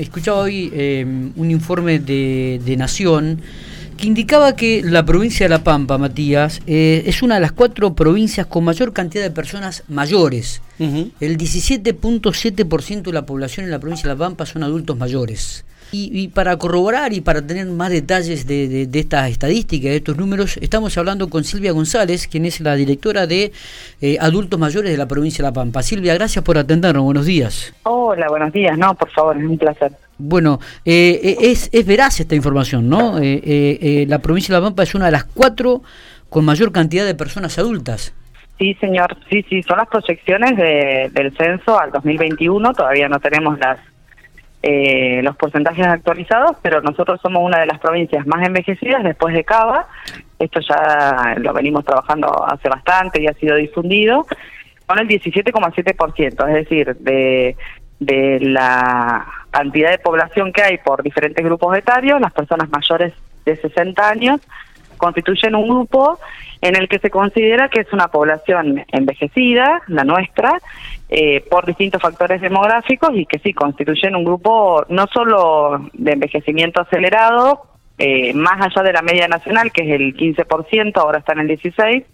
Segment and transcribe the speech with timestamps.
[0.00, 1.04] Escuchaba hoy eh,
[1.36, 3.38] un informe de, de, Nación
[4.00, 7.94] que indicaba que la provincia de La Pampa, Matías, eh, es una de las cuatro
[7.94, 10.62] provincias con mayor cantidad de personas mayores.
[10.78, 11.10] Uh -huh.
[11.20, 15.64] El 17.7% de la población en la provincia de La Pampa son adultos mayores.
[15.92, 19.96] Y, y, para corroborar y para tener más detalles de, de, de estas estadísticas, de
[19.96, 23.52] estos números, estamos hablando con Silvia González, quien es la directora de
[24.00, 25.82] eh, adultos mayores de la provincia de La Pampa.
[25.82, 27.02] Silvia, gracias por atendernos.
[27.02, 27.74] Buenos días.
[27.82, 28.78] Hola, buenos días.
[28.78, 29.92] No, por favor, es un placer.
[30.20, 33.18] Bueno, eh, es, es veraz esta información, ¿no?
[33.18, 35.82] Eh, eh, la provincia de La Pampa es una de las cuatro
[36.28, 38.14] con mayor cantidad de personas adultas.
[38.58, 39.16] Sí, señor.
[39.30, 42.72] Sí, sí, son las proyecciones de, del censo al 2021.
[42.74, 43.78] Todavía no tenemos las
[44.62, 49.44] eh, los porcentajes actualizados, pero nosotros somos una de las provincias más envejecidas después de
[49.44, 49.86] Cava.
[50.38, 54.26] Esto ya lo venimos trabajando hace bastante y ha sido difundido,
[54.84, 57.56] con el 17,7%, es decir, de,
[58.00, 63.12] de la cantidad de población que hay por diferentes grupos etarios, las personas mayores
[63.44, 64.40] de 60 años
[64.96, 66.18] constituyen un grupo
[66.60, 70.60] en el que se considera que es una población envejecida, la nuestra,
[71.08, 76.82] eh, por distintos factores demográficos y que sí constituyen un grupo no solo de envejecimiento
[76.82, 77.62] acelerado,
[77.98, 81.48] eh, más allá de la media nacional, que es el 15%, ahora está en el
[81.48, 82.04] 16%,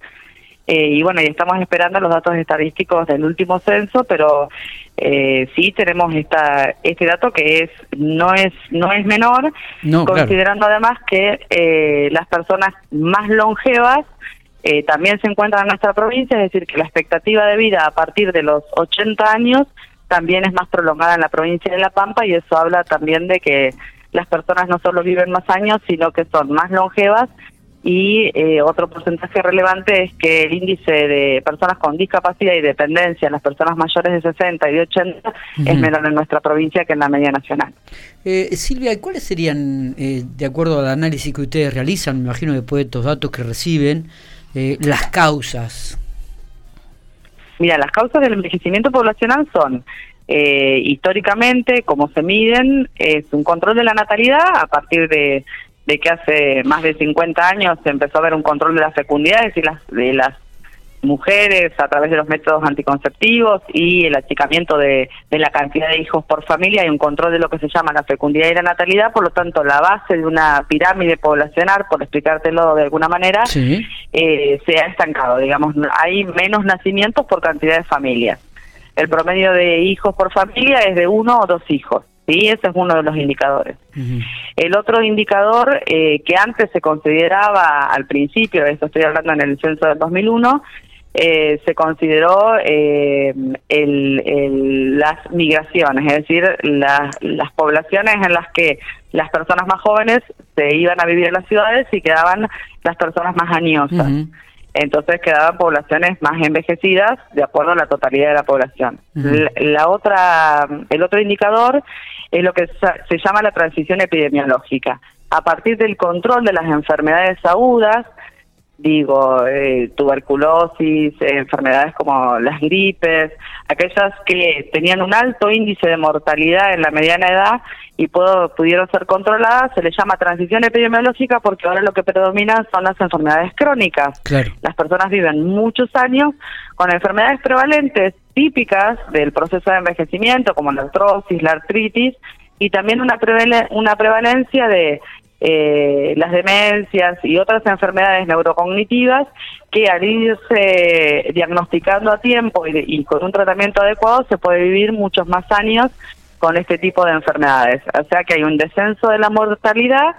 [0.66, 4.48] eh, y bueno, y estamos esperando los datos estadísticos del último censo, pero
[4.96, 10.66] eh, sí tenemos esta este dato que es no es no es menor, no, considerando
[10.66, 10.84] claro.
[10.84, 14.06] además que eh, las personas más longevas
[14.64, 17.92] eh, también se encuentran en nuestra provincia, es decir, que la expectativa de vida a
[17.92, 19.68] partir de los 80 años
[20.08, 23.38] también es más prolongada en la provincia de La Pampa y eso habla también de
[23.38, 23.70] que
[24.10, 27.28] las personas no solo viven más años, sino que son más longevas
[27.86, 33.30] y eh, otro porcentaje relevante es que el índice de personas con discapacidad y dependencia,
[33.30, 35.70] las personas mayores de 60 y de 80, uh -huh.
[35.70, 37.72] es menor en nuestra provincia que en la media nacional.
[38.24, 42.80] Eh, Silvia, ¿cuáles serían, eh, de acuerdo al análisis que ustedes realizan, me imagino después
[42.80, 44.08] de estos datos que reciben,
[44.56, 45.96] eh, las causas?
[47.60, 49.84] Mira, las causas del envejecimiento poblacional son
[50.26, 55.44] eh, históricamente, como se miden, es un control de la natalidad a partir de
[55.86, 58.94] de que hace más de 50 años se empezó a ver un control de las
[58.94, 60.34] fecundidades y las de las
[61.02, 66.00] mujeres a través de los métodos anticonceptivos y el achicamiento de, de la cantidad de
[66.00, 68.62] hijos por familia y un control de lo que se llama la fecundidad y la
[68.62, 73.46] natalidad, por lo tanto la base de una pirámide poblacional, por explicártelo de alguna manera,
[73.46, 73.86] sí.
[74.12, 78.40] eh, se ha estancado, digamos, hay menos nacimientos por cantidad de familias.
[78.96, 82.04] El promedio de hijos por familia es de uno o dos hijos.
[82.26, 82.48] ¿Sí?
[82.48, 83.76] Ese es uno de los indicadores.
[83.96, 84.24] Uh -huh.
[84.56, 89.58] El otro indicador eh, que antes se consideraba al principio, esto estoy hablando en el
[89.58, 90.62] censo del 2001,
[91.14, 93.34] eh, se consideró eh,
[93.68, 98.78] el, el, las migraciones, es decir, la, las poblaciones en las que
[99.12, 100.20] las personas más jóvenes
[100.54, 102.46] se iban a vivir en las ciudades y quedaban
[102.84, 104.08] las personas más añosas.
[104.08, 104.28] Uh -huh
[104.76, 109.00] entonces quedaban poblaciones más envejecidas de acuerdo a la totalidad de la población.
[109.14, 109.50] Uh -huh.
[109.56, 111.82] la, la, otra, el otro indicador
[112.30, 112.68] es lo que
[113.08, 115.00] se llama la transición epidemiológica.
[115.30, 118.06] A partir del control de las enfermedades agudas,
[118.78, 123.32] digo, eh, tuberculosis, eh, enfermedades como las gripes,
[123.68, 127.62] aquellas que tenían un alto índice de mortalidad en la mediana edad
[127.96, 132.66] y puedo, pudieron ser controladas, se les llama transición epidemiológica porque ahora lo que predomina
[132.70, 134.20] son las enfermedades crónicas.
[134.20, 134.52] Claro.
[134.60, 136.34] Las personas viven muchos años
[136.74, 142.14] con enfermedades prevalentes típicas del proceso de envejecimiento como la artrosis, la artritis
[142.58, 145.00] y también una, prevale una prevalencia de
[145.40, 149.26] eh, las demencias y otras enfermedades neurocognitivas
[149.70, 154.92] que al irse diagnosticando a tiempo y, y, con un tratamiento adecuado se puede vivir
[154.92, 155.90] muchos más años
[156.38, 157.82] con este tipo de enfermedades.
[157.98, 160.16] O sea que hay un descenso de la mortalidad,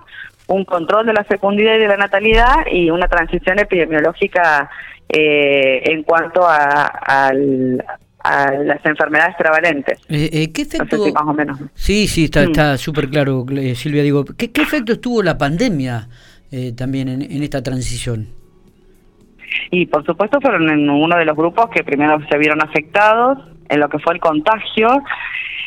[0.47, 4.69] un control de la fecundidad y de la natalidad y una transición epidemiológica
[5.09, 7.83] eh, en cuanto a, al,
[8.27, 9.99] a las enfermedades prevalentes.
[10.09, 10.97] Eh, eh, ¿Qué efecto?
[10.97, 11.59] No sé si más o menos.
[11.73, 12.51] Sí, sí, está, mm.
[12.51, 14.03] está súper claro, eh, Silvia.
[14.03, 16.07] Digo, ¿qué, ¿qué, efecto tuvo la pandemia
[16.51, 18.27] eh, también en, en, esta transición?
[19.71, 23.79] Y por supuesto fueron en uno de los grupos que primero se vieron afectados en
[23.79, 24.87] lo que fue el contagio,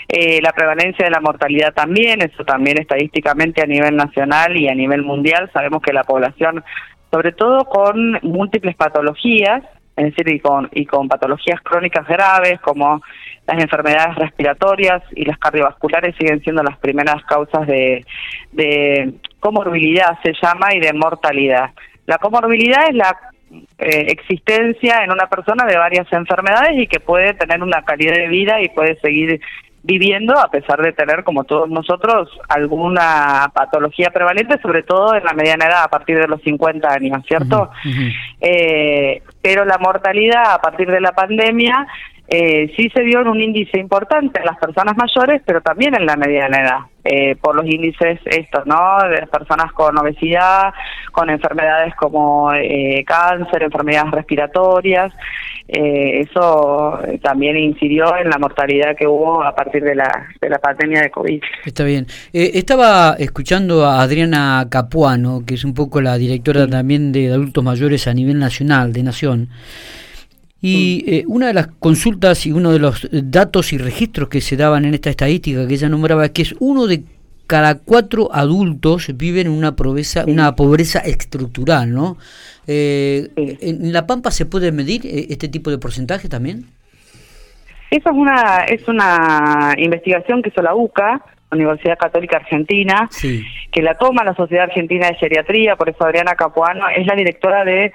[0.09, 4.75] eh, la prevalencia de la mortalidad también, eso también estadísticamente a nivel nacional y a
[4.75, 6.65] nivel mundial, sabemos que la población,
[7.11, 9.63] sobre todo con múltiples patologías,
[10.01, 13.03] es decir, y con, y con patologías crónicas graves como
[13.47, 18.05] las enfermedades respiratorias y las cardiovasculares siguen siendo las primeras causas de,
[18.53, 21.71] de comorbilidad, se llama, y de mortalidad.
[22.07, 23.17] La comorbilidad es la
[23.79, 28.29] eh, existencia en una persona de varias enfermedades y que puede tener una calidad de
[28.29, 29.41] vida y puede seguir
[29.83, 35.33] viviendo a pesar de tener, como todos nosotros, alguna patología prevalente, sobre todo en la
[35.33, 37.71] mediana edad, a partir de los 50 años, ¿cierto?
[38.41, 41.87] eh, pero la mortalidad a partir de la pandemia
[42.31, 46.07] eh, sí se dio en un índice importante en las personas mayores, pero también en
[46.07, 48.99] la mediana edad, eh, por los índices estos, ¿no?
[49.09, 50.73] De personas con obesidad,
[51.11, 55.13] con enfermedades como eh, cáncer, enfermedades respiratorias.
[55.67, 60.59] Eh, eso también incidió en la mortalidad que hubo a partir de la, de la
[60.59, 61.43] pandemia de COVID.
[61.65, 62.07] Está bien.
[62.33, 66.71] Eh, estaba escuchando a Adriana Capuano, que es un poco la directora sí.
[66.71, 69.49] también de adultos mayores a nivel nacional, de Nación.
[70.63, 74.57] Y eh, una de las consultas y uno de los datos y registros que se
[74.57, 77.03] daban en esta estadística que ella nombraba es que es uno de
[77.47, 80.31] cada cuatro adultos viven en una pobreza, sí.
[80.31, 82.17] una pobreza estructural, ¿no?
[82.67, 83.59] Eh, sí.
[83.63, 86.67] ¿En La Pampa se puede medir eh, este tipo de porcentaje también?
[87.91, 93.45] Esa es una, es una investigación que hizo la UCA, Universidad Católica Argentina, sí.
[93.73, 97.65] que la toma la Sociedad Argentina de Geriatría, por eso Adriana Capuano es la directora
[97.65, 97.93] de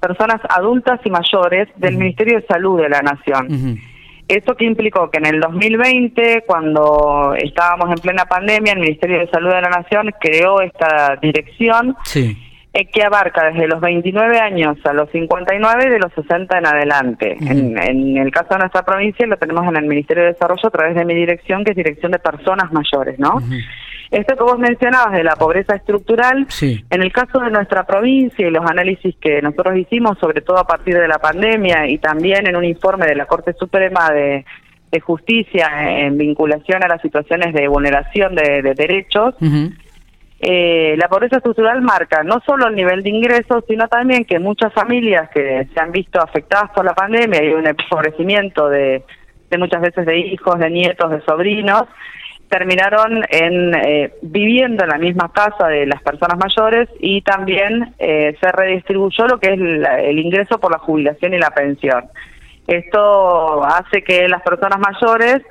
[0.00, 2.00] personas adultas y mayores del uh -huh.
[2.00, 3.46] Ministerio de Salud de la Nación.
[3.46, 3.80] Uh -huh.
[4.28, 5.08] ¿Esto que implicó?
[5.08, 9.68] Que en el 2020, cuando estábamos en plena pandemia, el Ministerio de Salud de la
[9.70, 12.36] Nación creó esta dirección sí.
[12.74, 16.66] eh, que abarca desde los 29 años a los 59 y de los 60 en
[16.66, 17.36] adelante.
[17.40, 17.50] Uh -huh.
[17.52, 20.70] en, en, el caso de nuestra provincia lo tenemos en el Ministerio de Desarrollo a
[20.70, 23.40] través de mi dirección, que es Dirección de Personas Mayores, ¿no?
[24.10, 26.84] Esto que vos mencionabas de la pobreza estructural, sí.
[26.90, 30.66] en el caso de nuestra provincia y los análisis que nosotros hicimos, sobre todo a
[30.66, 34.44] partir de la pandemia y también en un informe de la Corte Suprema de,
[34.90, 35.68] de Justicia
[36.04, 39.76] en vinculación a las situaciones de vulneración de, de derechos, uh -huh.
[40.40, 44.72] eh, la pobreza estructural marca no solo el nivel de ingresos, sino también que muchas
[44.72, 49.02] familias que se han visto afectadas por la pandemia y un empobrecimiento de,
[49.50, 51.84] de muchas veces de hijos, de nietos, de sobrinos,
[52.48, 58.36] terminaron en eh, viviendo en la misma casa de las personas mayores y también eh,
[58.40, 62.04] se redistribuyó lo que es el, el, ingreso por la jubilación y la pensión.
[62.66, 65.42] Esto hace que las personas mayores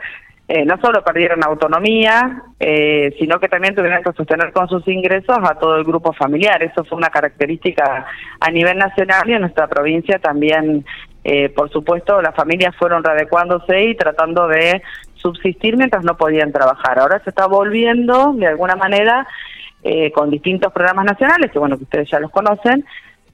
[0.47, 5.35] eh, no solo perdieran autonomía, eh, sino que también tuvieran que sostener con sus ingresos
[5.41, 6.61] a todo el grupo familiar.
[6.61, 8.05] Eso fue una característica
[8.39, 10.85] a nivel nacional y en nuestra provincia también,
[11.23, 14.83] eh, por supuesto, las familias fueron readecuándose y tratando de
[15.25, 16.99] subsistir mientras no podían trabajar.
[16.99, 19.27] Ahora se está volviendo, de alguna manera,
[19.83, 22.85] eh, con distintos programas nacionales, que bueno, que ustedes ya los conocen,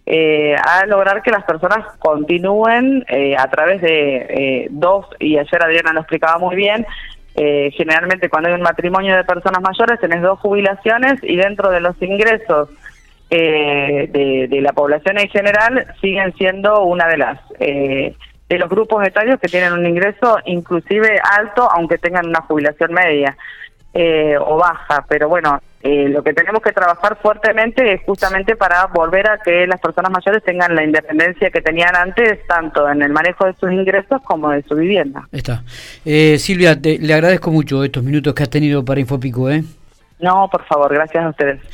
[0.05, 5.63] eh, a lograr que las personas continúen eh, a través de eh, dos, y ayer
[5.63, 6.85] Adriana lo explicaba muy bien,
[7.33, 11.95] generalmente cuando hay un matrimonio de personas mayores tenés dos jubilaciones y dentro de los
[12.01, 12.67] ingresos
[13.29, 17.39] de, de, la población en general siguen siendo una de las
[18.51, 23.37] de los grupos etarios que tienen un ingreso inclusive alto aunque tengan una jubilación media
[23.93, 28.85] eh, o baja, pero bueno, eh, lo que tenemos que trabajar fuertemente es justamente para
[28.87, 33.11] volver a que las personas mayores tengan la independencia que tenían antes, tanto en el
[33.11, 35.27] manejo de sus ingresos como de su vivienda.
[35.31, 35.63] Está.
[36.05, 39.49] Eh, Silvia, te, le agradezco mucho estos minutos que has tenido para Infopico.
[39.49, 39.63] ¿eh?
[40.19, 41.61] No, por favor, gracias a ustedes.